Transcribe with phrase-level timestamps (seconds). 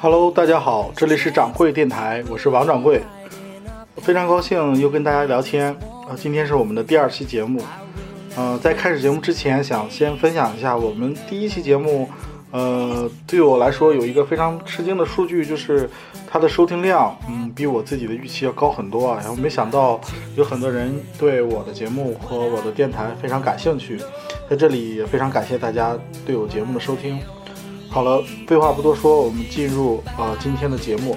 [0.00, 3.02] Hello，大家好，这里是掌柜电台，我是王掌柜，
[3.96, 5.68] 非常高兴又跟大家聊天
[6.08, 6.16] 啊。
[6.16, 7.62] 今天是我们的第二期节目，
[8.36, 12.08] 呃，在开始节目之前，想先分享一下我们第一期节目，
[12.50, 15.88] 呃，对我来说有一个非常吃惊的数据，就是
[16.26, 19.18] 它的收听量，嗯，比我自己的预期要高很多啊。
[19.20, 20.00] 然后没想到
[20.36, 24.00] 有很多人对我的节目和我的电台非常感兴趣，
[24.52, 27.18] 在这里也非常感谢大家对我节目的收听。
[27.88, 31.16] 好了，废话不多说，我们进入呃今天的节目。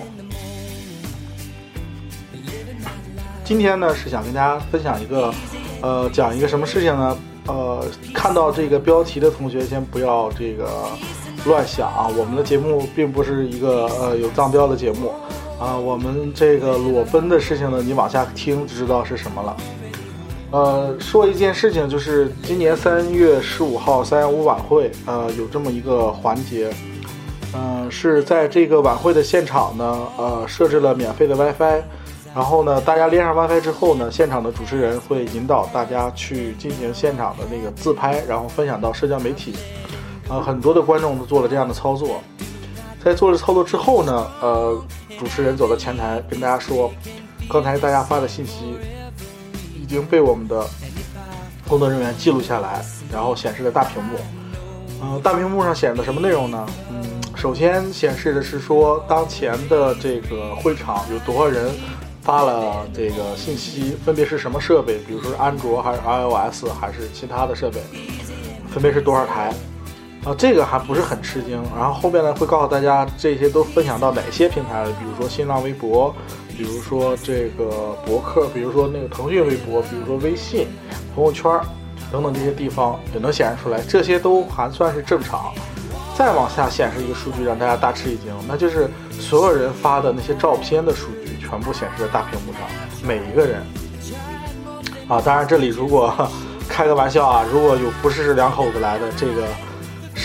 [3.44, 5.34] 今天呢是想跟大家分享一个，
[5.82, 7.18] 呃，讲一个什么事情呢？
[7.48, 10.88] 呃，看到这个标题的同学先不要这个
[11.46, 15.12] 乱想啊，我们的节目并不是一个呃有藏标的节目
[15.60, 19.58] 啊，我们这个裸奔的事情呢，你往下听就知道是什么了。
[20.56, 26.74] 呃，说一件事情，就是今年三月十五号三幺五晚会，呃，有这么一个环节，
[27.54, 31.82] 嗯，是在这个晚会的现场呢，呃，设置了免费的 WiFi，
[32.34, 39.58] 然后呢，大家连上 WiFi 之后呢，现场的主持人会引导大家去进行现场的那个自拍，然后分享到社交媒体，
[40.30, 42.22] 呃，很多的观众都做了这样的操作，
[43.04, 44.82] 在做了操作之后呢，呃，
[45.20, 46.90] 主持人走到前台跟大家说，
[47.50, 48.78] 刚才大家发的信息。
[49.86, 50.68] 已经被我们的
[51.68, 52.84] 工作人员记录下来，
[53.14, 54.18] 然后显示在大屏幕。
[55.00, 56.66] 嗯，大屏幕上显示的什么内容呢？
[56.90, 57.04] 嗯，
[57.36, 61.72] 首先显示的是说当前的这个会场有多少人
[62.24, 67.80] 发了这个信息，分别是什么设备，比如说安卓还是 iOS 还是其他的设备，
[68.74, 69.54] 分别是多少台。
[70.26, 71.62] 啊，这个还不是很吃惊。
[71.78, 76.14] 然后后面呢会告诉大家这些都分享到哪些平台了，比如说新浪微博。
[76.58, 80.68] 比如说这个博客，比如说那个腾讯微博，比如说微信
[81.14, 81.52] 朋友圈
[82.10, 85.52] 等等这些地方也能显示出来，这些都还算是正常。
[86.18, 92.62] 再往下显示一个数据，让大家大吃一惊，那就是所有人发的那些照片的数据全部显示在大屏幕上，
[93.06, 93.62] 每一个人。
[95.10, 96.16] 啊，当然这里如果
[96.70, 99.46] 开个玩笑啊，如果有不是两口子来的，这个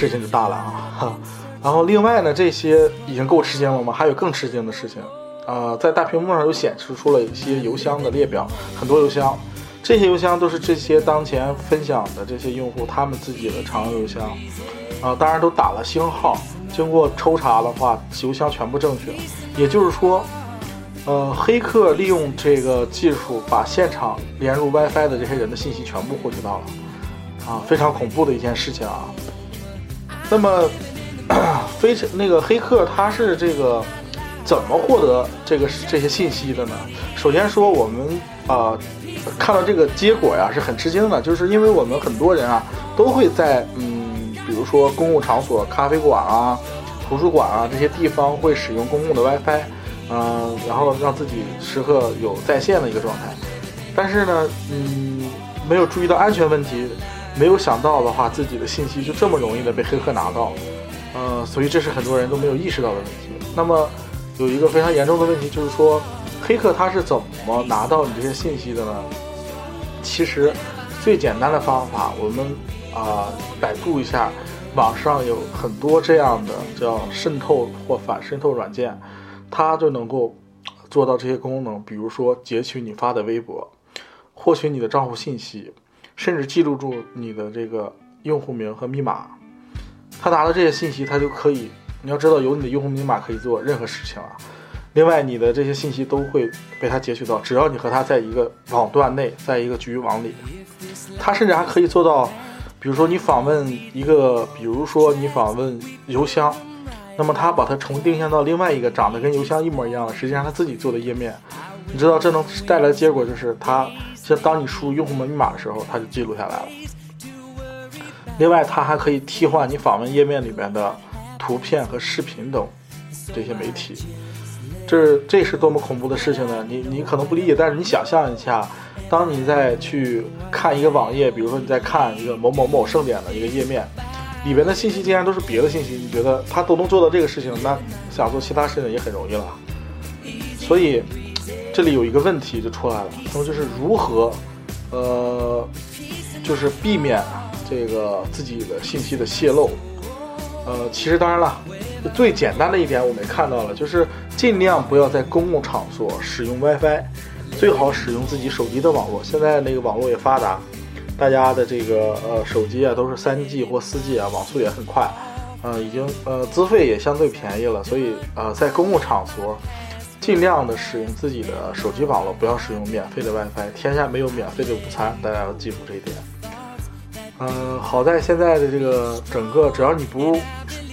[0.00, 0.92] 事情就大了啊。
[0.98, 1.18] 哈
[1.62, 3.92] 然后另外呢，这些已经够吃惊了吗？
[3.92, 5.02] 还有更吃惊的事情。
[5.46, 8.46] 呃，在大屏幕上又显示出了一些邮箱的列表，
[8.78, 9.38] 很多邮箱，
[9.82, 14.22] 这些邮箱都是这些当前分享的这些用户他们自己的常用邮箱，
[15.02, 16.38] 啊，当然都打了星号，
[16.72, 19.12] 经过抽查的话，邮箱全部正确，
[19.60, 20.24] 也就是说，
[21.04, 29.04] 呃，黑客利用这个技术把现场连入 WiFi 的这些人的信息全部获取到了，啊，非常恐怖的一件事情啊。
[30.30, 30.70] 那么，
[31.78, 33.84] 非那个黑客他是这个。
[34.42, 36.72] 怎么获得这个这些信息的呢？
[37.14, 38.76] 首先说，我们啊
[39.38, 42.60] 看到这个结果呀是很吃惊的，就是因为我们很多人啊
[42.96, 46.58] 都会在嗯，比如说公共场所、咖啡馆啊、
[47.06, 49.60] 图书馆啊这些地方会使用公共的 WiFi，
[50.10, 53.32] 嗯，然后让自己时刻有在线的一个状态。
[53.94, 55.30] 但是呢，嗯，
[55.68, 56.88] 没有注意到安全问题，
[57.38, 60.52] 没有想到的话，自己的信息就这么容易的被黑客拿到，
[61.14, 63.46] 呃，所以这是很多人都没有意识到的问题。
[63.56, 63.88] 那么。
[64.38, 66.00] 有一个非常严重的问题，就是说，
[66.40, 69.04] 黑客他是怎么拿到你这些信息的呢？
[70.02, 70.50] 其实，
[71.04, 72.46] 最简单的方法，我们
[72.94, 73.28] 啊
[73.60, 74.32] 百度一下，
[74.74, 78.98] 网上有很多这样的叫渗透或反渗透软件，
[79.50, 80.34] 它就能够
[80.88, 81.82] 做到这些功能。
[81.82, 83.70] 比如说，截取你发的微博，
[84.32, 85.70] 获取你的账户信息，
[86.20, 87.90] 甚至记录住你的这个
[88.24, 89.26] 用户名和密码。
[90.20, 91.70] 他拿到这些信息，他就可以。
[92.02, 94.36] 你要知道，有你的用户密码可以做任何事情啊。
[94.92, 100.34] 另外，你的这些信息都会被他截取到，只要你和他在一个网段内，在一个局域网里，
[101.18, 102.26] 他甚至还可以做到，
[102.78, 106.54] 比如说你访问一个，比如说你访问邮箱，
[107.16, 111.34] 那么他把它重定向到另外一个长得跟邮箱一模一样的，实际上他自己做的页面。
[111.92, 116.68] 你知道这能带来的结果就是，它像当你输入用户密码的时候，它就记录下来了。
[118.38, 120.94] 另外，它还可以替换你访问页面里面的。
[121.42, 122.68] 图片和视频等
[123.34, 124.04] 这些媒体，
[124.86, 126.64] 这这是多么恐怖的事情呢？
[126.68, 128.68] 你你可能不理解，但是你想象一下，
[129.08, 133.88] 当你在去看一个网页，比如说你在看一个某某某盛典的一个页面，
[134.44, 137.76] 里边的信息竟然都是别的信息，你觉得他都能做到这个事情，那
[138.10, 139.46] 想做其他事情也很容易了。
[140.58, 141.02] 所以
[141.80, 144.30] 这里有一个问题就出来了，那么就是如何，
[144.90, 145.66] 呃，
[146.44, 147.24] 就是避免
[147.70, 149.70] 这个自己的信息的泄露。
[150.66, 151.58] 呃，其实当然了，
[152.12, 154.06] 最简单的一点我们也看到了，就是
[154.36, 157.02] 尽量不要在公共场所使用 WiFi，
[157.58, 159.22] 最好使用自己手机的网络。
[159.24, 160.60] 现在那个网络也发达，
[161.16, 165.10] 大家的这个呃手机啊都是三 G 或四 G 啊，网速也很快，
[165.62, 169.58] 呃，已经呃资费也相对便宜了，所以呃在公共场所
[170.20, 173.72] 尽量的使用自己的手机网络，不要使用免费的 WiFi。
[173.74, 176.16] 天下没有免费的午餐，大家要记住这一点。
[177.38, 180.38] 嗯，好在现在的这个整个，只要你不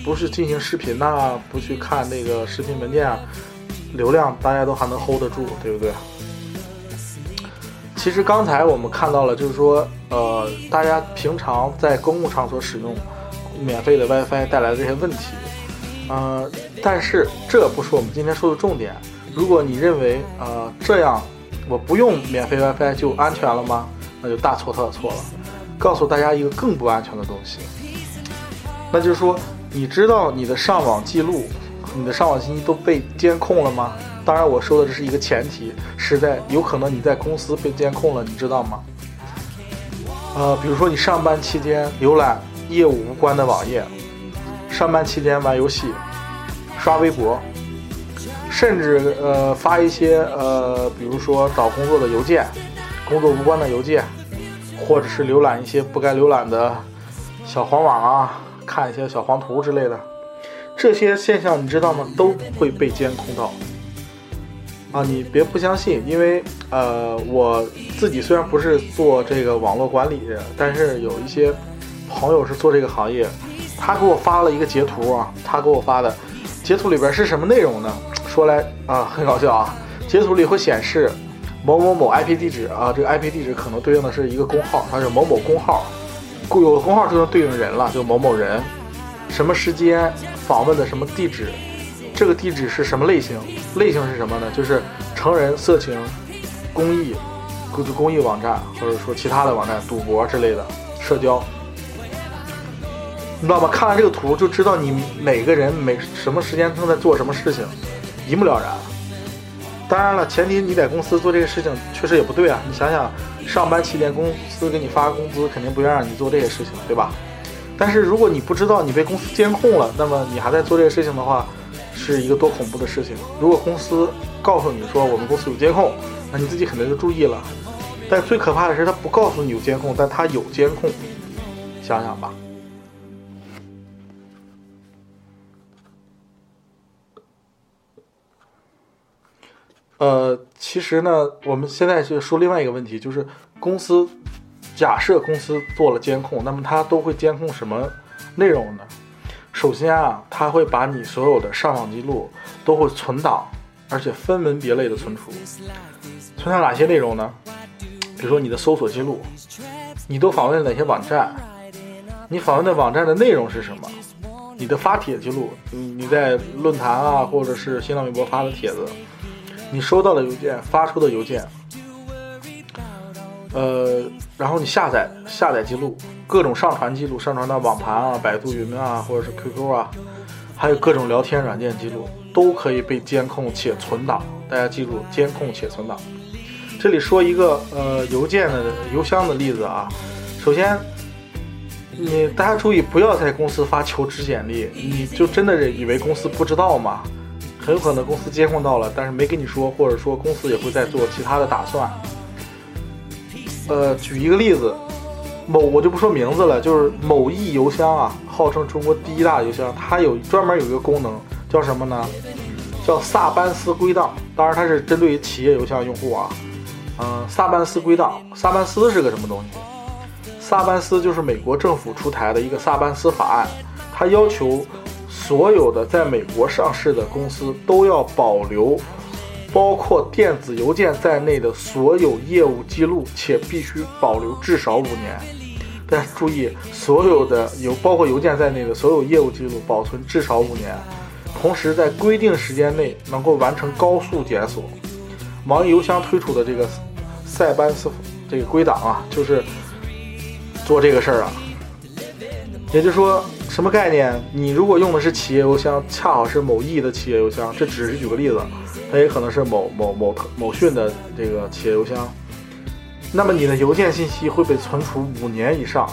[0.05, 3.19] 不是进行视频呐，不去看那个视频文件啊，
[3.93, 5.91] 流量大家都还能 hold 得住，对不对？
[7.97, 12.95] 其实刚才我们看到了，就是说，呃，大家平常在公共场所使用
[13.59, 15.35] 免费的 WiFi 带来的这些问题，
[16.07, 16.49] 呃，
[16.81, 18.95] 但是这不是我们今天说的重点。
[19.37, 21.21] 如果你认为，呃，这样
[21.69, 23.87] 我不用免费 WiFi 就安全了吗？
[24.19, 25.17] 那就大错特错了。
[25.77, 27.59] 告诉大家一个更不安全的东西，
[28.91, 29.37] 那就是说，
[29.69, 31.43] 你知道你的上网记录、
[31.95, 33.93] 你的上网信息都被监控了吗？
[34.25, 38.79] 当然，我说的这是一个前提，是在有可能你在公司被监控了，你知道吗？
[40.35, 43.85] 呃，比如说你上班期间浏览业务无关的网页，
[44.67, 45.85] 上班期间玩游戏、
[46.79, 47.39] 刷微博，
[48.57, 52.43] 甚至呃发一些呃，比如说找工作的邮件、
[53.07, 54.03] 工作无关的邮件，
[54.79, 56.75] 或者是浏览一些不该浏览的
[57.45, 59.99] 小黄网啊，看一些小黄图之类的，
[60.75, 62.07] 这些现象你知道吗？
[62.17, 63.53] 都会被监控到。
[64.91, 67.63] 啊，你别不相信，因为呃，我
[67.99, 71.53] 自己虽然不是做这个网络管理的，但是有一些
[72.09, 73.27] 朋友是做这个行业，
[73.77, 76.11] 他给我发了一个截图啊，他给我发的
[76.63, 77.93] 截图里边是什么内容呢？
[78.37, 79.73] 说来啊，很搞笑啊，
[80.07, 81.09] 截图里会显示
[81.65, 85.87] 某某某 IP 地址啊，这个 IP 地址可能对应的是一个工号，它是某某工号，
[86.51, 88.61] 有个工号就能对应人了，就某某人，
[89.27, 90.13] 什么时间
[90.47, 91.47] 访问的什么地址。
[92.13, 93.39] 这个地址是什么类型？
[93.77, 94.45] 类型是什么呢？
[94.55, 94.83] 就是
[95.15, 95.99] 成人、色情、
[96.75, 97.15] 公益、
[97.71, 100.63] 公公益网站，或者说其他的网站、赌博之类的
[100.99, 101.43] 社交，
[103.41, 103.67] 你知道吗？
[103.73, 107.65] 看完这个图就知道你每个人每什么时间正在做什么事情，
[108.27, 108.73] 一目了然。
[109.89, 112.59] 当然了，前提你在公司做这个事情确实也不对啊。
[112.67, 113.09] 你想想，
[113.47, 117.11] 上班期间公司给你发工资，肯定不愿让你做这些事情，对吧？
[117.77, 121.45] 但是如果你不知道你被公司监控了，那么你还在做这个事情的话，
[121.95, 123.15] 是一个多恐怖的事情！
[123.39, 124.09] 如果公司
[124.41, 125.93] 告诉你说我们公司有监控，
[126.31, 127.41] 那你自己肯定就注意了。
[128.09, 130.89] 但最可怕的是，他不告诉你有监控，但他有监控，
[131.81, 132.29] 想想吧。
[139.97, 143.25] 呃，其实呢，我们现在就说另外一个问题，就是
[143.59, 144.07] 公司
[144.75, 147.89] 假设公司做了监控，那么它都会监控什么
[148.35, 148.83] 内容呢？
[149.51, 152.29] 首先啊，它会把你所有的上网记录
[152.63, 153.47] 都会存档，
[153.89, 155.31] 而且分门别类的存储。
[156.37, 157.33] 存档哪些内容呢？
[158.15, 159.19] 比如说你的搜索记录，
[160.07, 161.35] 你都访问了哪些网站？
[162.29, 163.89] 你访问的网站的内容是什么？
[164.57, 168.85] 你的发帖记录，你你在论坛啊，或者是新浪微博发的帖子，
[169.71, 171.45] 你收到的邮件，发出的邮件。
[173.53, 174.03] 呃，
[174.37, 175.97] 然后你下载下载记录，
[176.27, 179.89] 各种上传记录，上传到网盘啊、百度云啊，或者是 QQ 啊，
[180.55, 184.23] 还有各种聊天软件记录，都可以被监控且存档。
[184.49, 185.97] 大家记住，监控且存档。
[186.79, 189.89] 这里说一个呃邮件的邮箱的例子啊。
[190.39, 190.77] 首先，
[191.91, 197.01] 你大家注意，不要在公司发求职简历，你就真的以为公司不知道吗？
[197.67, 201.91] 很有可能公司监控到了，但是没跟你说，或者说公司也会在做其他的打算。
[203.67, 204.73] 呃，举一个例子，
[205.45, 211.19] 某我就不说名字了，就是某易邮箱啊，号称中国第一大邮箱，它有专门有一个功能，
[211.49, 212.05] 叫什么呢？
[212.87, 214.11] 叫萨班斯归档。
[214.33, 216.29] 当然，它是针对于企业邮箱用户啊。
[216.99, 220.31] 嗯，萨班斯归档，萨班斯是个什么东西？
[220.39, 223.47] 萨班斯就是美国政府出台的一个萨班斯法案，
[223.93, 224.65] 它要求
[225.27, 228.79] 所有的在美国上市的公司都要保留。
[229.53, 235.19] 包括电子邮件在内的所有业务记录，且必须保留至少五年。
[235.89, 240.77] 大家注意，所有的邮包括邮件在内的所有业务记录保存至少五年，
[241.41, 244.63] 同时在规定时间内能够完成高速检索。
[245.47, 246.67] 网易邮箱推出的这个
[247.25, 247.89] 塞班斯
[248.29, 249.41] 这个归档啊，就是
[250.65, 251.31] 做这个事儿啊。
[252.73, 253.23] 也就是说，
[253.57, 254.13] 什么概念？
[254.31, 258.39] 你如果用的是企业邮箱，恰好是某易的企业邮箱，这只是举个例子。
[258.91, 262.07] 它也可能是某某某某讯的这个企业邮箱，
[263.11, 265.89] 那么你的邮件信息会被存储五年以上，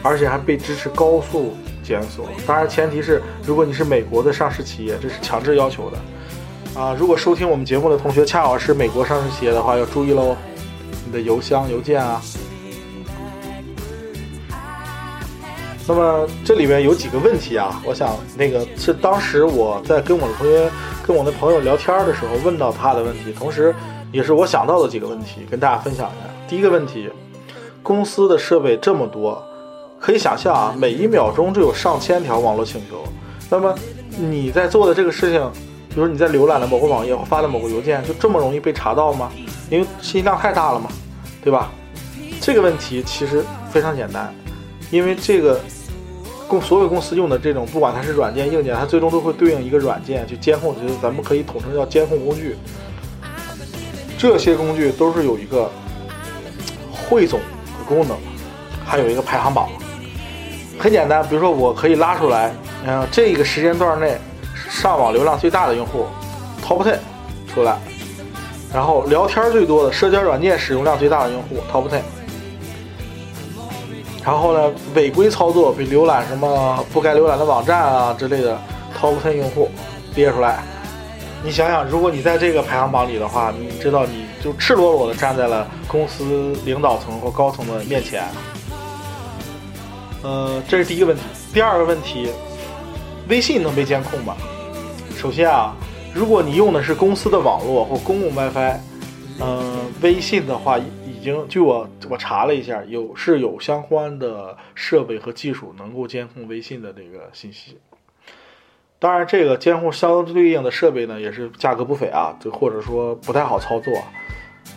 [0.00, 2.28] 而且还被支持高速检索。
[2.46, 6.80] 当然，前提是如果你是美国的上市企业，这是强制要求的。
[6.80, 10.36] 啊，如果收听我们节目的同学恰好是美国上市企业的话，要注意喽，
[11.04, 12.22] 你的邮箱邮件啊。
[15.88, 20.68] 那么这里面有几个问题啊，我想那个是当时我在跟我的同学、
[21.06, 23.72] 跟我的朋友聊天的时候问到他的问题，同时
[24.10, 26.28] 也是我想到的几个问题，跟大家分享一下。
[26.48, 27.08] 第一个问题，
[27.84, 29.40] 公司的设备这么多，
[30.00, 33.04] 可以想象啊，每一秒钟就有上千条网络请求。
[33.48, 33.72] 那么
[34.18, 35.50] 你在做的这个事情，
[35.88, 39.30] 比如你在浏览了某个网页或发的某个邮件，就这么容易被查到吗？
[39.70, 40.88] 因为信息量太大了嘛，
[41.44, 41.70] 对吧？
[42.40, 44.34] 这个问题其实非常简单，
[44.90, 45.60] 因为这个
[46.48, 52.56] 公所有公司用的这种，不管它是软件硬件，它最终都会对应一个软件去监控，就是咱们可以统称叫监控工具。
[54.16, 55.70] 这些工具都是有一个
[56.92, 58.16] 汇总的功能，
[58.84, 59.68] 还有一个排行榜。
[60.78, 62.54] 很简单，比如说我可以拉出来，
[62.86, 64.16] 嗯，这个时间段内
[64.70, 66.06] 上网流量最大的用户
[66.64, 66.98] ，Top Ten
[67.52, 67.78] 出来，
[68.72, 72.02] 然后聊天最多的社交软件使用量最大的用户，Top Ten。
[74.26, 78.60] 然后呢，违规操作，比浏览什么不该浏览的网站啊之类的
[78.98, 79.70] ，Top Ten 用户
[80.16, 80.64] 列出来。
[81.44, 88.24] 你想想，如果你在这个排行榜里的话，你知道你就赤裸裸的站在了公司领导层或高层的面前。
[90.24, 91.22] 呃，这是第一个问题。
[91.54, 92.28] 第二个问题，
[93.28, 94.34] 微信能被监控吗？
[95.16, 95.72] 首先啊，
[96.12, 98.76] 如果你用的是公司的网络或公共 WiFi，
[99.40, 100.80] 嗯，微信的话
[101.26, 107.78] 经据我我查了一下，有是有相关的设备和技术能够监控微信的这个信息。
[109.00, 113.92] 当然，这个监控相对应的设备呢，也是价格不菲啊，就或者说不太好操作。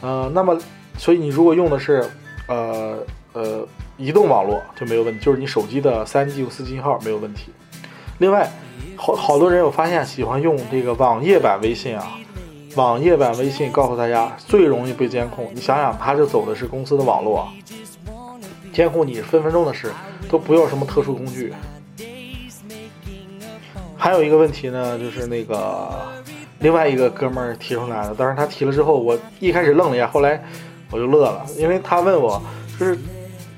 [0.02, 0.60] 呃，那么，
[0.98, 2.04] 所以你如果用的是，
[2.48, 2.98] 呃
[3.34, 7.52] 呃，移动网络就没有问题，就是你手机的三 G 或四 G 信号没有问题。
[8.18, 8.50] 另外，
[8.98, 12.18] 好好多人我发现喜欢用这个网页版微信啊，
[12.76, 15.50] 网页版微信告诉大家最容易被监控。
[15.54, 17.48] 你想想，它就走的是公司的网络，
[18.72, 19.92] 监控你分分钟的事，
[20.30, 21.54] 都不要什么特殊工具。
[23.98, 25.90] 还有一个问题呢，就是那个
[26.60, 30.42] 另外一个哥们儿提出来的，但是他提了之后，我一开始愣了一下，后来
[30.92, 32.42] 我就乐了，因为他问我，
[32.80, 32.98] 就是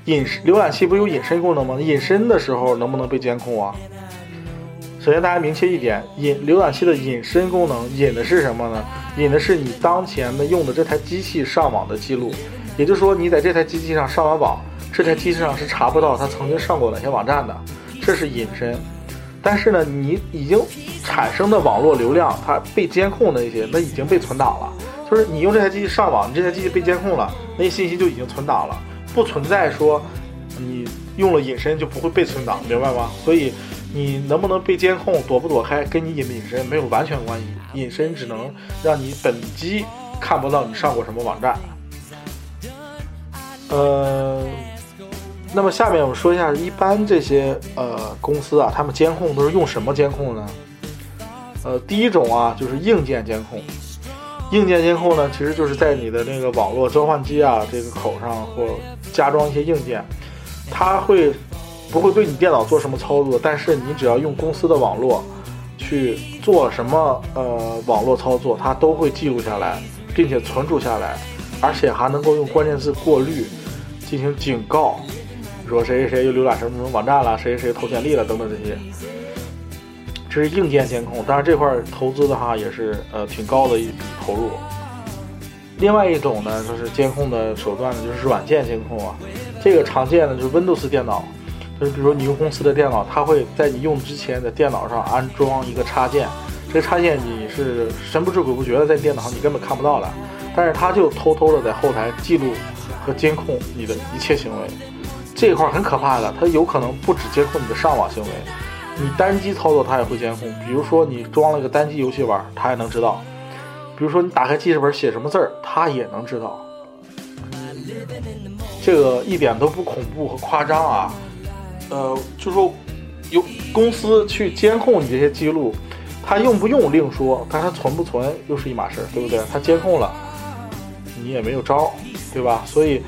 [0.06, 1.78] 隐浏览器不是有隐身功能吗？
[1.80, 3.74] 隐身的时候能不能被监控啊？
[5.04, 8.84] 首先大家明确一点，隐浏览器的隐身功能隐的是什么呢？
[9.18, 12.32] 隐的是你当前的用的这台机器上网的记录，
[12.76, 14.60] 也就是说你在这台机器上上完网，
[14.92, 17.60] 这台机器上是查不到他曾经上过哪些网站的，
[18.00, 18.78] 这是隐身。
[19.42, 20.56] 但是呢，你已经
[21.02, 24.72] 产生的网络流量，它被监控的那些，那已经被存档了。
[25.10, 27.28] 就是你用这台机器上网，你这台机器被监控了，
[27.58, 28.80] 那些信息就已经存档了，
[29.12, 30.00] 不存在说
[30.56, 33.10] 你用了隐身就不会被存档，明白吗？
[33.24, 33.52] 所以
[33.92, 37.46] 你能不能被监控，躲不躲开，跟你隐不隐身没有完全关系。
[37.74, 39.84] 隐身只能让你本机
[40.20, 41.58] 看不到你上过什么网站。
[43.68, 44.42] 呃。
[45.54, 50.46] 那么下面我们说一下，一般这些呃公司啊，他们监控都是用什么监控呢？
[51.62, 53.60] 呃，第一种啊，就是硬件监控。
[54.50, 58.66] 硬件监控呢，其实就是在你的那个网络交换机啊这个口上或
[59.12, 60.02] 加装一些硬件，
[60.70, 61.34] 它会
[61.92, 63.38] 不会对你电脑做什么操作？
[63.40, 65.22] 但是你只要用公司的网络
[65.76, 69.80] 去做什么呃网络操作，它都会记录下来，
[70.14, 71.18] 并且存储下来，
[71.60, 73.46] 而且还能够用关键字过滤
[74.08, 74.98] 进行警告。
[75.68, 78.76] 说谁谁谁又浏览什么什么网站了，谁谁谁投简历了等等这些，
[80.28, 81.22] 这是硬件监控。
[81.24, 83.94] 当然这块投资的话也是呃挺高的一笔
[84.24, 84.50] 投入。
[85.78, 89.14] 另外一种呢，就是监控的手段呢，就是软件监控啊。
[89.62, 91.24] 这个常见的就是 Windows 电脑，
[91.82, 96.28] 就比如说你用公司的电脑，它会在你用之前在电脑上安装一个插件，
[96.68, 100.08] 这个插件你是神不知鬼不觉的在电脑上你根本看不到的，
[100.54, 102.52] 但是它就偷偷的在后台记录
[103.04, 104.68] 和监控你的一切行为。
[105.34, 108.30] 这块很可怕的，它有可能不止监控你的上网行为，
[108.96, 110.48] 你单机操作它也会监控。
[110.64, 113.20] 比如说你装了个单机游戏玩，它也能知道；
[113.98, 116.64] 比如说你打开记事本写什么字儿，它也能知道。
[118.84, 121.12] 这个一点都不恐怖和夸张啊！
[121.92, 122.72] 呃，就说
[123.30, 125.74] 有公司去监控你这些记录，
[126.24, 129.38] 他用不用另说，但他存不存又是一码事，对不对？
[129.52, 130.10] 他监控了，
[131.22, 131.92] 你也没有招，
[132.32, 132.62] 对吧？
[132.66, 133.02] 所以。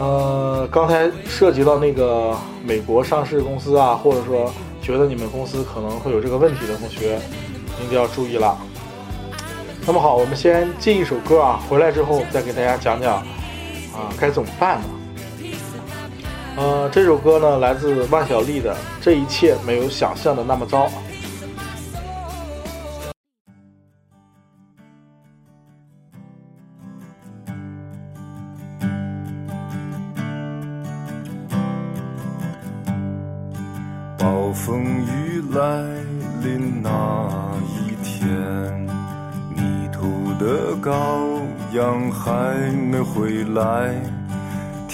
[0.00, 2.32] 呃，刚才涉及到那个
[2.64, 4.48] 美国上市公司啊，或者说
[4.80, 7.18] 觉得你们公司可能会有这个问题的同学，
[7.80, 8.56] 您就要注意了。
[9.84, 14.86] 那么好，我们先进一首歌啊，回来之后再给大家讲讲啊该怎么办呢？
[16.58, 20.86] 呃，这首歌呢来自万晓利的《这一切没有想象的那么糟》。
[34.18, 35.84] 暴风雨来
[36.42, 38.28] 临那一天，
[39.54, 41.38] 迷途的羔
[41.72, 43.94] 羊还没回来，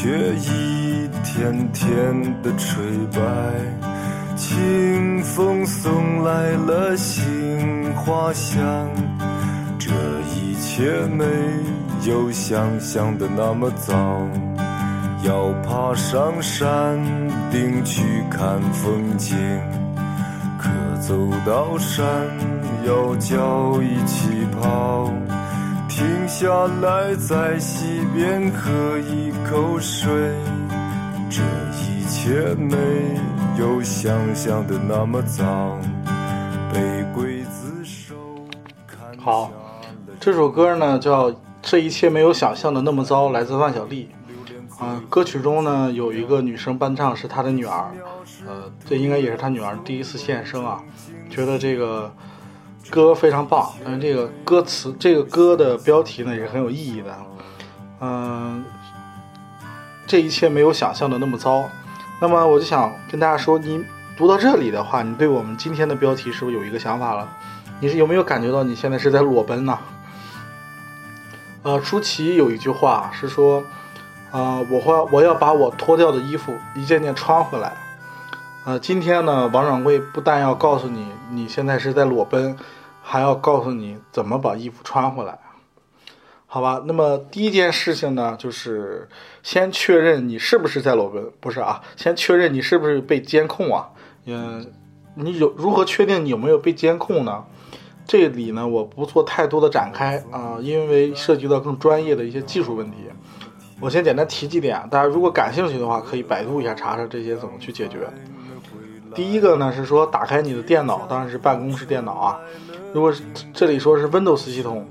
[0.00, 2.80] 却一天天的垂
[3.12, 3.20] 败。
[4.36, 8.88] 清风送来了杏花香，
[9.76, 9.90] 这
[10.36, 11.24] 一切没
[12.08, 13.92] 有想象的那么糟。
[15.24, 16.96] 要爬上山
[17.50, 19.36] 顶去看风景，
[20.56, 22.06] 可走到山
[22.86, 25.12] 腰脚一起跑，
[25.98, 26.46] 停下
[26.80, 30.08] 来在溪边喝一口水，
[31.28, 32.76] 这一切没
[33.58, 35.76] 有想象的那么糟。
[36.72, 38.14] 被刽子手
[38.86, 39.50] 砍好，
[40.20, 44.08] 这首歌呢叫《这一切没有想象的那么糟》，来自万晓利。
[44.78, 47.90] 啊、歌曲中呢有一个女生伴唱是她的女儿，
[48.46, 50.80] 呃，这应该也是她女儿第一次现身啊。
[51.28, 52.14] 觉得这个
[52.90, 57.16] 歌非常棒，但是这个歌词，这个歌的标题呢也是很有意义的。
[58.00, 58.64] 嗯、
[60.06, 61.68] 这一切没有想象的那么糟。
[62.20, 63.84] 那么我就想跟大家说，你
[64.16, 67.28] 读到这里的话，你对我们今天的标题是不是有一个想法了？
[67.80, 69.78] 你是有没有感觉到你现在是在裸奔呢？
[71.62, 73.62] 呃，舒淇有一句话是说，
[74.32, 77.72] 呃，我会我要把我脱掉的衣服一件件穿回来。
[78.64, 82.56] 呃，今天呢，王掌柜不但要告诉你你现在是在裸奔，
[83.10, 85.38] 还要告诉你怎么把衣服穿回来。
[86.44, 89.08] 好吧，那么第一件事情呢，就是
[89.42, 93.88] 先确认你是不是在裸奔，不是啊，先确认你是不是被监控啊。
[94.26, 94.70] 嗯，
[95.14, 97.44] 你有如何确定你有没有被监控呢？
[98.06, 102.96] 这里呢，我不做太多的展开啊、因为涉及到更专业的一些技术问题。
[103.80, 108.00] 我先简单提几点，大家如果感兴趣的话，可以百度一下查查这些怎么去解决。
[109.18, 112.38] 第一个呢是说，打开你的电脑，当然是办公室电脑啊。
[112.92, 114.86] 如果是这里说是 Windows 系统，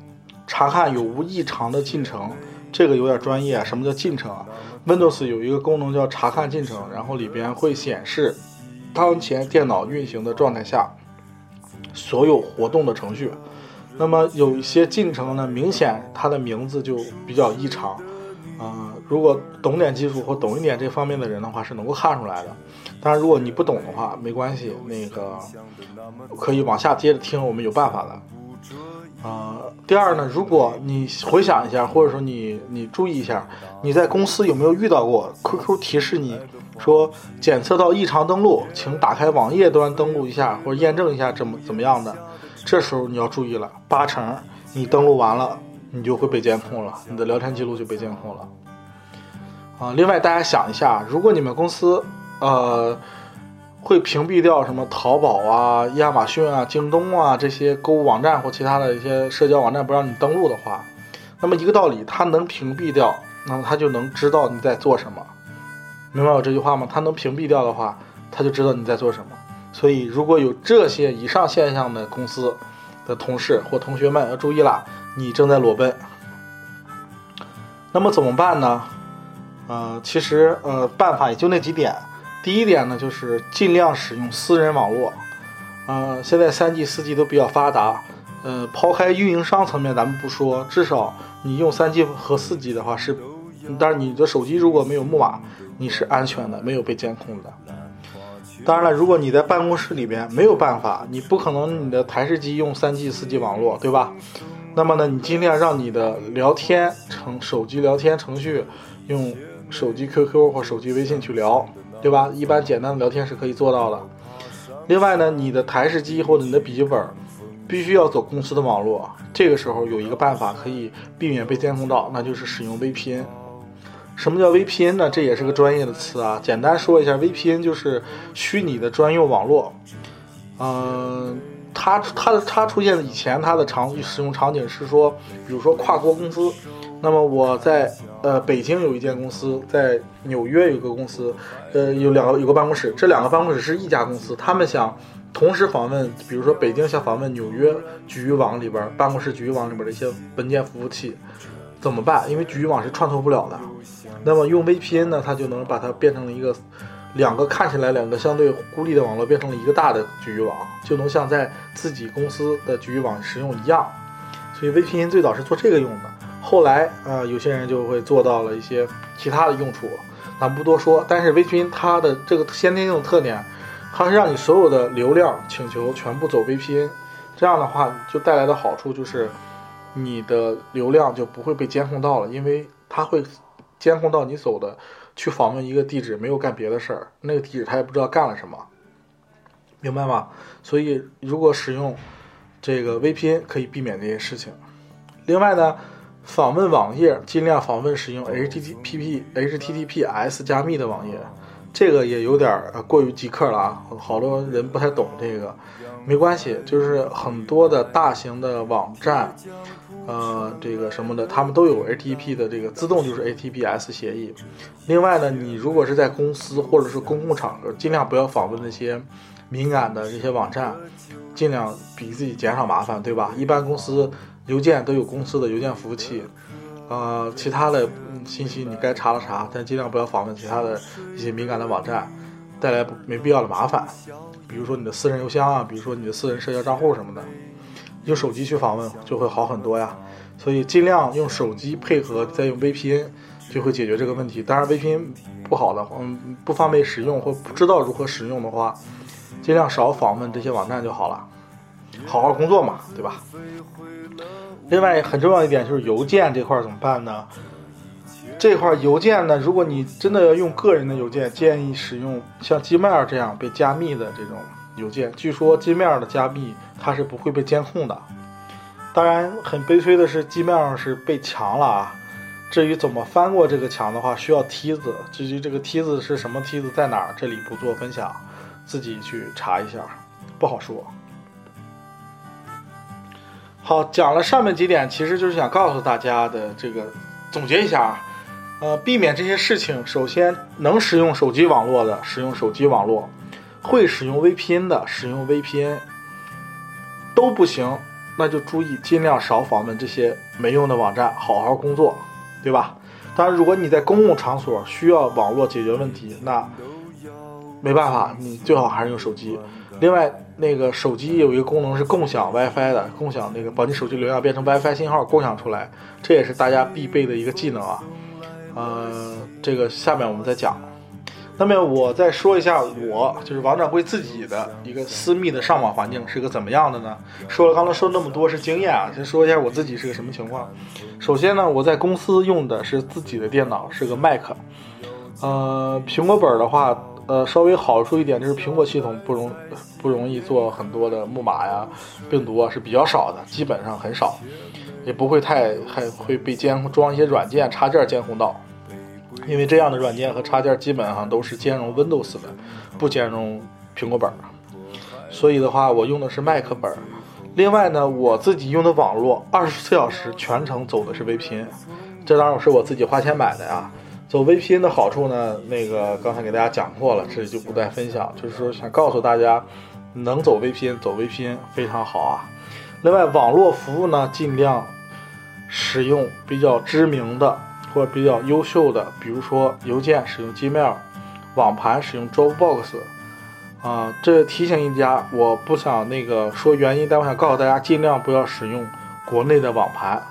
[0.45, 2.29] 查看有无异常的进程，
[2.69, 3.63] 这个有点专业。
[3.63, 4.45] 什么叫进程啊
[4.85, 8.35] ？Windows 有一个功能叫查看进程，然后里边会显示
[8.93, 10.93] 当前电脑运行的状态下
[11.93, 13.31] 所有活动的程序。
[13.97, 17.91] 那么有一些进程呢，明显它的名字就比较异常，
[18.59, 22.53] 啊、如果懂点技术或懂一点这方面的人的话，是能够看出来的。
[22.99, 25.37] 当然，如果你不懂的话，没关系，那个
[26.37, 28.21] 可以往下接着听，我们有办法的。
[29.23, 33.47] 呃，第二呢，如果你回想一下，或者说你你注意一下，
[33.81, 36.39] 你在公司有没有遇到过 QQ 提示你
[36.77, 37.09] 说
[37.41, 42.15] 检测到异常登录，请打开网页端登录一下或者验证一下怎么怎么样的？
[42.65, 44.35] 这时候你要注意了，八成
[44.73, 45.57] 你登录完了，
[45.91, 48.47] 你就会被监控了，你的聊天记录就被监控了。
[49.79, 52.03] 啊，另外大家想一下，如果你们公司
[52.39, 52.97] 呃
[53.81, 60.83] 会屏蔽掉什么淘宝啊、亚马逊啊、京东啊这些购物网站或其他的一些社交网站不让你登录的话，
[61.39, 65.25] 那么一个道理，它能屏蔽掉，那么它就能知道你在做什么，
[66.11, 66.85] 明白我这句话吗？
[66.91, 67.97] 它能屏蔽掉的话，
[68.29, 69.25] 它就知道你在做什么。
[69.71, 72.53] 所以如果有这些以上现象的公司
[73.07, 74.83] 的同事或同学们要注意了，
[75.15, 75.95] 你正在裸奔。
[77.93, 78.83] 那么怎么办呢？
[79.67, 81.95] 呃，其实呃办法也就那几点。
[82.43, 85.11] 第一点呢，就是尽量使用私人网络。
[85.87, 88.01] 呃，现在三 G、四 G 都比较发达。
[88.43, 93.17] 呃，抛开运营商层面咱们不说，至少你用三 G 和四 G 的话是，
[93.77, 95.39] 但是你的手机如果没有木马，
[95.77, 97.53] 你是安全的，没有被监控的。
[98.65, 104.13] 当然了，如果你在办公室里边没有办法，你不可能你的台式机用三 G、四 G 网络，对吧？
[104.75, 108.63] 那么呢，你尽量让你的聊天程手机聊天程序
[109.07, 109.35] 用
[109.69, 111.67] 手机 QQ 或手机微信去聊，
[112.01, 112.29] 对吧？
[112.33, 113.99] 一般简单的聊天是可以做到的。
[114.87, 117.07] 另外呢，你的台式机或者你的笔记本
[117.67, 123.23] 必须要走公司的网络，这个时候有一个办法可以避免被监控到，那就是使用 VPN。
[124.15, 125.09] 什么叫 VPN 呢？
[125.09, 126.39] 这也是个专业的词啊。
[126.41, 128.01] 简单说一下，VPN 就是
[128.33, 129.73] 虚拟的专用网络。
[130.59, 131.39] 嗯，
[131.73, 135.11] 它它的它出现的以前它的场使用场景是说，
[135.45, 136.51] 比如说跨国公司。
[137.01, 137.91] 那么我在
[138.23, 141.33] 呃北京有一间公司，在纽约有个公司，
[141.73, 144.97] 呃有两个有个办公室，这两个办公室是一家公司，他们想
[145.31, 147.73] 同时访问，比如说北京想访问纽约
[148.07, 151.15] 局域网里边办公室局域网里边的一些文件服务器，
[151.79, 152.29] 怎么办？
[152.31, 153.59] 因为局域网是串通不了的。
[154.23, 156.53] 那么用 VPN 呢，它就能把它变成了一个
[157.13, 163.85] 两个看起来两个相对孤立的网络，变成了一个大的局域网，就能像在自己公司的局域网使用一样。
[164.59, 166.11] 所以 VPN 最早是做这个用的，
[166.49, 169.89] 后来啊，有些人就会做到了一些其他的用处，
[170.39, 171.03] 咱不多说。
[171.05, 173.43] 但是 VPN 它的这个先天性的特点，
[173.93, 176.89] 它是让你所有的流量请求全部走 VPN，
[177.35, 179.29] 这样的话就带来的好处就是
[179.93, 183.21] 你的流量就不会被监控到了，因为它会。
[183.79, 184.75] 监控到你走的，
[185.15, 188.57] 去访问一个地址，没有干别的事儿，那个地址他也不知道干了什么，
[189.81, 190.29] 明白吗？
[190.63, 191.95] 所以如果使用
[192.59, 194.51] 这个 VPN 可以避免这些事情。
[195.27, 195.75] 另外呢，
[196.27, 201.17] 访问网页尽量访问使用 HTTP HTTPS 加密的网页，
[201.73, 205.55] 这个也有点过于极客了啊，好多人不太懂这个，
[206.05, 209.33] 没关系，就是很多的大型的网站。
[210.05, 214.33] 呃，这个什么的，他们都有 HTTP 的这个自动就是 HTTPS 协议。
[214.85, 219.01] 另外呢，你如果是在公司或者是公共场合，尽量不要访问那些
[219.49, 220.75] 敏感的这些网站，
[221.33, 223.31] 尽量比自己减少麻烦，对吧？
[223.35, 224.09] 一般公司
[224.47, 226.23] 邮件都有公司的邮件服务器，
[226.89, 227.87] 呃，其他的
[228.25, 230.81] 信息你该查了查，但尽量不要访问其他的
[231.15, 232.11] 一些敏感的网站，
[232.59, 233.87] 带来没必要的麻烦。
[234.47, 237.21] 比如说你的私人邮箱啊，比如说你的私人社交账户什么的。
[238.05, 239.93] 用手机去访问就会好很多呀，
[240.37, 243.07] 所以尽量用手机配合再用 VPN，
[243.51, 244.41] 就会解决这个问题。
[244.41, 245.07] 当然 VPN
[245.49, 248.73] 不好的，嗯，不方便使用或不知道如何使用的话，
[249.41, 251.27] 尽量少访问这些网站就好了，
[252.05, 253.21] 好好工作嘛，对吧？
[254.69, 257.25] 另外很重要一点就是邮件这块怎么办呢？
[258.37, 264.37] 这块邮件呢，如果你真的要用个人的邮件，建议使用像 Gmail 这样被加密的这种。
[264.75, 267.99] 邮件，据说 Gmail 的加密它是不会被监控的。
[268.93, 271.95] 当然，很悲催的是 Gmail 是被墙了啊。
[272.51, 274.93] 至于怎么翻过这个墙的话，需要梯子。
[275.11, 278.15] 至于这个梯子是什么梯子，在哪儿，这里不做分享，
[278.67, 279.79] 自己去查一下，
[280.37, 280.85] 不好说。
[283.67, 286.85] 好，讲了上面几点，其实就是想告诉大家的这个
[287.29, 287.99] 总结一下，
[288.61, 293.09] 呃，避免这些事情，首先能使用手机网络的，使用手机网络。
[293.61, 295.79] 会使用 VPN 的，使用 VPN
[297.13, 297.77] 都不行，
[298.17, 301.97] 那就注意尽量少访问这些没用的网站，好好工作，
[302.41, 302.73] 对吧？
[303.17, 306.47] 当然，如果你在公共场所需要网络解决问题，那
[307.59, 309.37] 没办法，你最好还是用手机。
[309.81, 315.69] 另外，那个手机有一个功能是共享 WiFi 的，共享那个把你手机流量变成 WiFi 信号共享出来，
[316.01, 317.83] 这也是大家必备的一个技能啊。
[318.55, 320.55] 呃，这个下面我们再讲。
[321.39, 326.97] 那么我再说一下，我就是王掌柜自己的一个私密的上网环境是个怎么样的呢？
[327.27, 330.49] 说了刚才说那么多是经验啊，先说一下我自己是个什么情况。
[330.97, 334.21] 首先呢，我在公司用的是自己的电脑，是个 Mac。
[335.21, 336.75] 呃，苹果本的话，
[337.07, 339.31] 呃，稍微好处一点就是苹果系统不容
[339.81, 341.67] 不容易做很多的木马呀、
[342.09, 344.19] 病毒啊是比较少的，基本上很少，
[344.85, 348.35] 也不会太还会被监控装一些软件插件监控到。
[349.25, 352.29] 因为这样的软件和插件基本上都是兼容 Windows 的，
[352.77, 353.41] 不兼容
[353.75, 354.13] 苹果本儿，
[355.09, 356.77] 所以的话，我用的是 Mac 本儿。
[357.35, 361.45] 另外呢，我自己用的网络二十四小时全程走的是 VPN，
[362.05, 363.71] 这当然是我自己花钱买的呀。
[364.09, 368.13] 走 VPN 的好处呢，那个刚才给大家讲过了，这里就不再分享。
[368.15, 369.43] 就是说想告诉大家，
[369.93, 372.23] 能走 VPN 走 VPN 非常好啊。
[372.83, 374.65] 另外，网络服务呢，尽量
[375.49, 377.37] 使用比较知名的
[377.73, 380.75] 或者比较优秀的，比如说邮件使用 Gmail，
[381.35, 382.77] 网盘使用 Dropbox。
[383.61, 388.65] 啊，这提醒一家，我不想那个说原因，但我想告诉大家，尽量不要使用
[389.05, 390.01] 国内的网盘，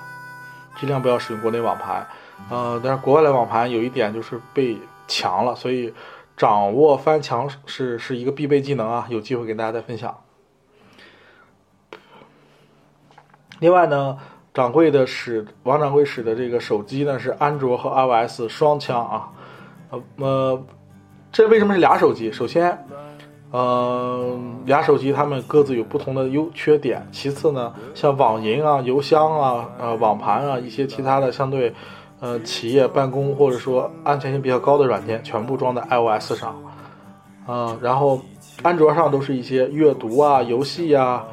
[0.79, 2.05] 尽量不要使用国内网盘。
[2.49, 5.93] 呃，但是国外的网盘有一点就是被强了，所以
[6.35, 9.05] 掌握翻墙是是一个必备技能啊。
[9.09, 10.15] 有机会给大家再分享。
[13.59, 14.17] 另外呢，
[14.53, 19.31] 掌柜的使王掌柜使的这个手机呢是安卓和 iOS 双枪啊。
[19.89, 20.63] 呃呃，
[21.31, 22.31] 这为什么是俩手机？
[22.31, 22.77] 首先。
[23.53, 27.07] 嗯，俩手机它们各自有不同的优缺点。
[27.13, 31.73] 其次呢，像网银啊、邮箱啊、呃网盘啊一些其他的相对，
[32.19, 36.55] 呃企业办公或者说安全性比较高的软件，全部装在 iOS 上。
[37.47, 38.21] 嗯，然后
[38.61, 41.25] 安卓上都是一些阅读啊、游戏啊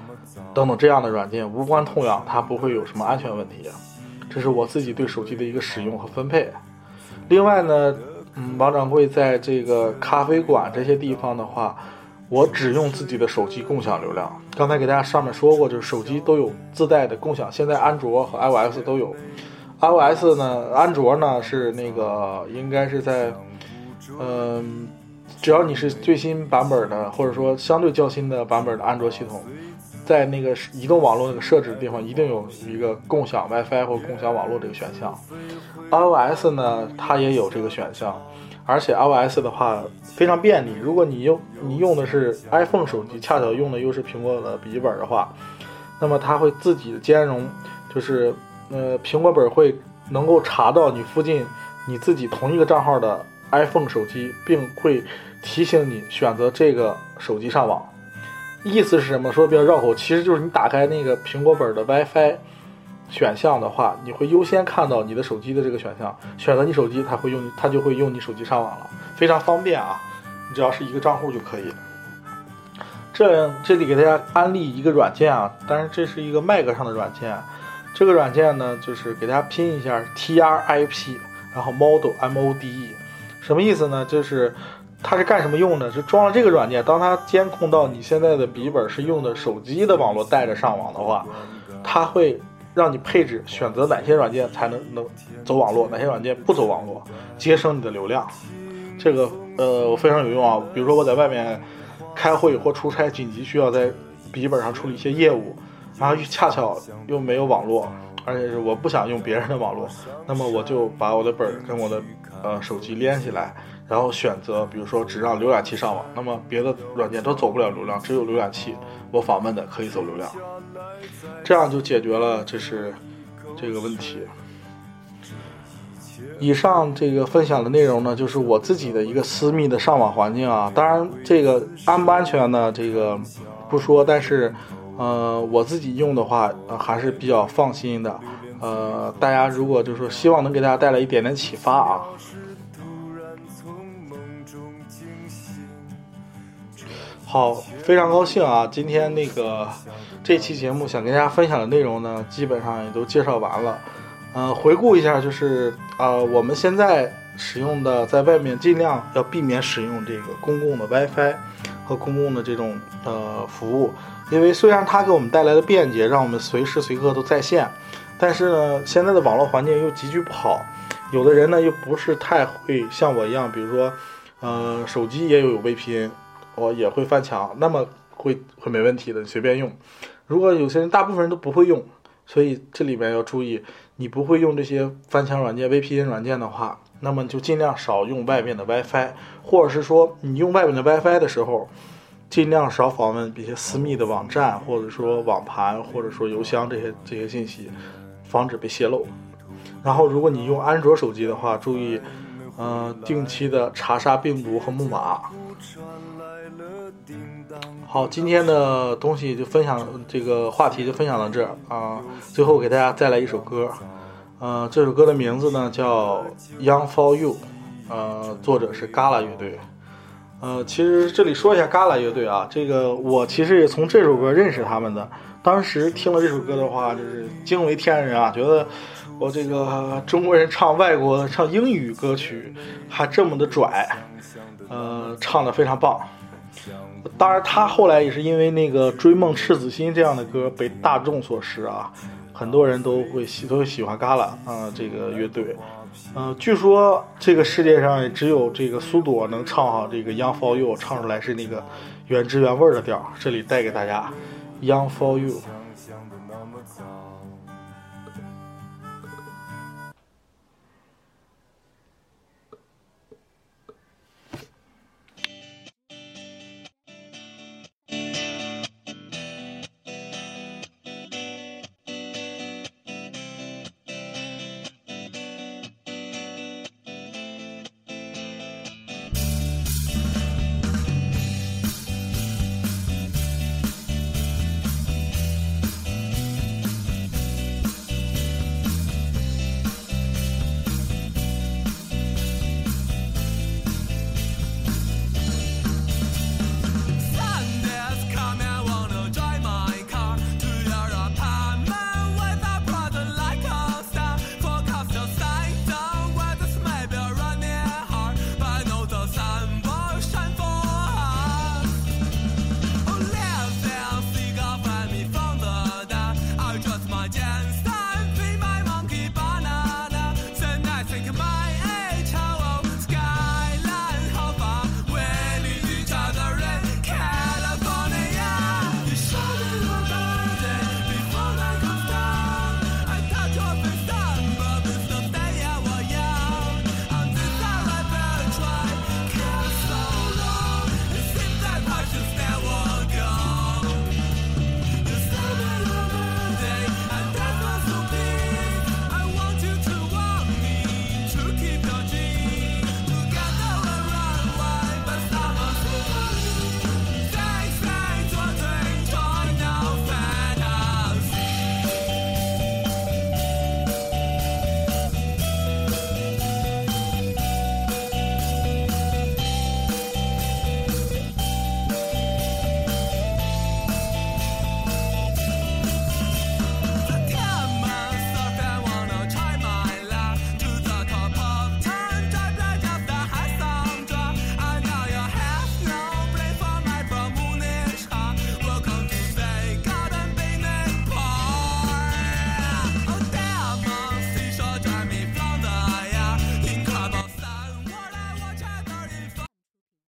[0.53, 3.68] 等等这样的软件，无关痛痒，它不会有什么安全问题。
[4.31, 6.49] 这是我自己对手机的一个使用和分配。
[7.29, 7.97] 另外呢，
[8.35, 11.77] 嗯，王掌柜在这个咖啡馆这些地方的话。
[12.31, 14.35] 我只用自己的手机共享流量。
[14.57, 17.53] 刚才给大家上面说过，就是手机都有自带的共享。
[17.53, 19.14] 现在安卓和 iOS 都有。
[19.81, 23.33] iOS 呢，安卓呢是那个应该是在，
[24.19, 24.89] 嗯，
[25.43, 29.43] 只要你是最新版本的，或者说相对较新的版本的安卓系统，
[30.07, 35.15] 在那个移动网络那个设置的地方，一定有一个共享 WiFi 或共享网络这个选项。
[35.91, 38.21] iOS 呢，它也有这个选项。
[38.67, 45.31] 而且 iOS 的话非常便利，如果你用你用的是 iPhone 手机，恰巧用的又是苹果的笔记本的话，
[46.01, 47.47] 那么它会自己兼容，
[47.95, 48.33] 就是
[48.70, 49.79] 呃苹果本会
[50.11, 51.44] 能够查到你附近
[51.87, 55.03] 你自己同一个账号的 iPhone 手机，并会
[55.42, 57.83] 提醒你选择这个手机上网。
[58.62, 59.33] 意思是什么？
[59.33, 62.37] 说的比较绕口，其实就是你打开那个苹果本的 WiFi。
[63.11, 70.00] 选项的话，你会优先看到你的手机的这个选项，选择你手机，它会用，它就会用你手机上网了，非常方便啊！
[70.48, 71.64] 你只要是一个账户就可以。
[73.12, 77.38] 这这里给大家安利一个软件啊，当然这是一个 Mac 上的软件，
[77.94, 81.16] 这个软件呢就是给大家拼一下 T R I P，
[81.54, 82.88] 然后 Model M O D E，
[83.40, 84.04] 什么意思呢？
[84.04, 84.52] 就是
[85.02, 85.90] 它是干什么用的？
[85.90, 91.24] 是装了这个软件，当它监控到你现在的笔记本是用的手机的网络带着上网的话，
[91.83, 92.38] 它会。
[92.74, 95.07] 让你配置选择哪些软件才能能
[95.44, 97.00] 走网络，哪些软件不走网络，
[97.38, 98.26] 节省你的流量。
[98.98, 100.61] 这个呃，我非常有用啊。
[100.74, 101.62] 比如说我在外面
[102.16, 103.88] 开会或出差，紧急需要在
[104.33, 105.54] 笔记本上处理一些业务，
[105.98, 106.76] 然后又恰巧
[107.07, 107.90] 又没有网络，
[108.24, 109.88] 而且是我不想用别人的网络，
[110.26, 112.02] 那么我就把我的本跟我的
[112.42, 113.54] 呃手机连起来，
[113.88, 118.74] 然后选择比如说只让浏览器上网，那么别的软件都走不了流量，只有浏览器
[119.11, 120.30] 我访问的可以走流量。
[121.42, 122.92] 这样就解决了，这是
[123.57, 124.18] 这个问题。
[126.40, 130.72] 以上这个分享的内容呢，就是我自己的一个私密的上网环境啊。
[130.74, 133.18] 当然，这个安不安全呢，这个
[133.68, 134.52] 不说，但是，
[134.96, 138.20] 呃，我自己用的话，呃还是比较放心的。
[138.61, 142.00] 呃，大家如果就是说希望能给大家带来一点点启发啊。
[147.26, 148.64] 好，非常高兴啊！
[148.70, 149.68] 今天那个
[150.22, 153.76] 这期节目想跟大家分享的内容呢，基本上也都介绍完了。
[154.35, 161.35] 呃，回顾一下，就是呃，我们现在使用的，在外面尽量要避免使用这个公共的 WiFi
[161.85, 163.92] 和公共的这种呃服务，
[164.35, 167.70] 因为虽然它给我们带来的便捷，让我们随时随刻都在线，
[168.18, 170.61] 但是呢，现在的网络环境又极具不好。
[171.12, 173.92] 有的人呢，又不是太会像我一样，比如说，
[174.40, 176.11] 呃，手机也有 VPN。
[176.57, 179.73] 我也会翻墙，那么会会没问题的，你随便用。
[180.29, 181.85] 如果有些人大部分人都不会用，
[182.27, 183.61] 所以这里面要注意，
[183.97, 191.68] 你不会用这些翻墙软件、VPN 软件的话，那么就尽量少用外面的 WiFi，或者是说你用外面的 WiFi 的时候，
[192.35, 197.70] 尽量少访问一些私密的网站，或者说网盘，或者说邮箱这些这些信息，
[198.25, 199.07] 防止被泄露。
[199.85, 202.01] 然后如果你用安卓手机的话，注意，
[202.57, 205.20] 呃，定期的查杀病毒和木马。
[207.87, 212.01] 好，今天的东西就分享这个话题就分享到这儿啊。
[212.33, 213.70] 最后给大家再来一首歌，
[214.40, 216.25] 呃，这首歌的名字呢叫
[216.61, 217.31] 《Young for You》，
[217.88, 219.61] 呃，作者是 Gala 乐队。
[220.40, 225.09] 呃，其实这里说一下 Gala 乐队啊，这个我其实也从这首歌认识他们的。
[225.42, 228.66] 当时听了这首歌的话，就是惊为天人啊，觉得
[229.18, 232.55] 我这个中国人唱外国唱英语歌曲
[232.88, 233.88] 还这么的拽，
[234.68, 236.01] 呃，唱的非常棒。
[237.18, 241.92] 当然，他后来也是因为那个《追梦赤子心》这样的歌被大众所识啊，
[242.33, 245.55] 很多人都会喜都会喜欢嘎啦啊这个乐队。
[246.14, 251.64] 嗯，据说这个世界上也只有这个苏朵能唱好这个《Young for You》，唱出来是那个
[252.09, 253.04] 原汁原味的调。
[253.18, 254.12] 这里带给大家
[254.64, 255.35] 《Young for You》。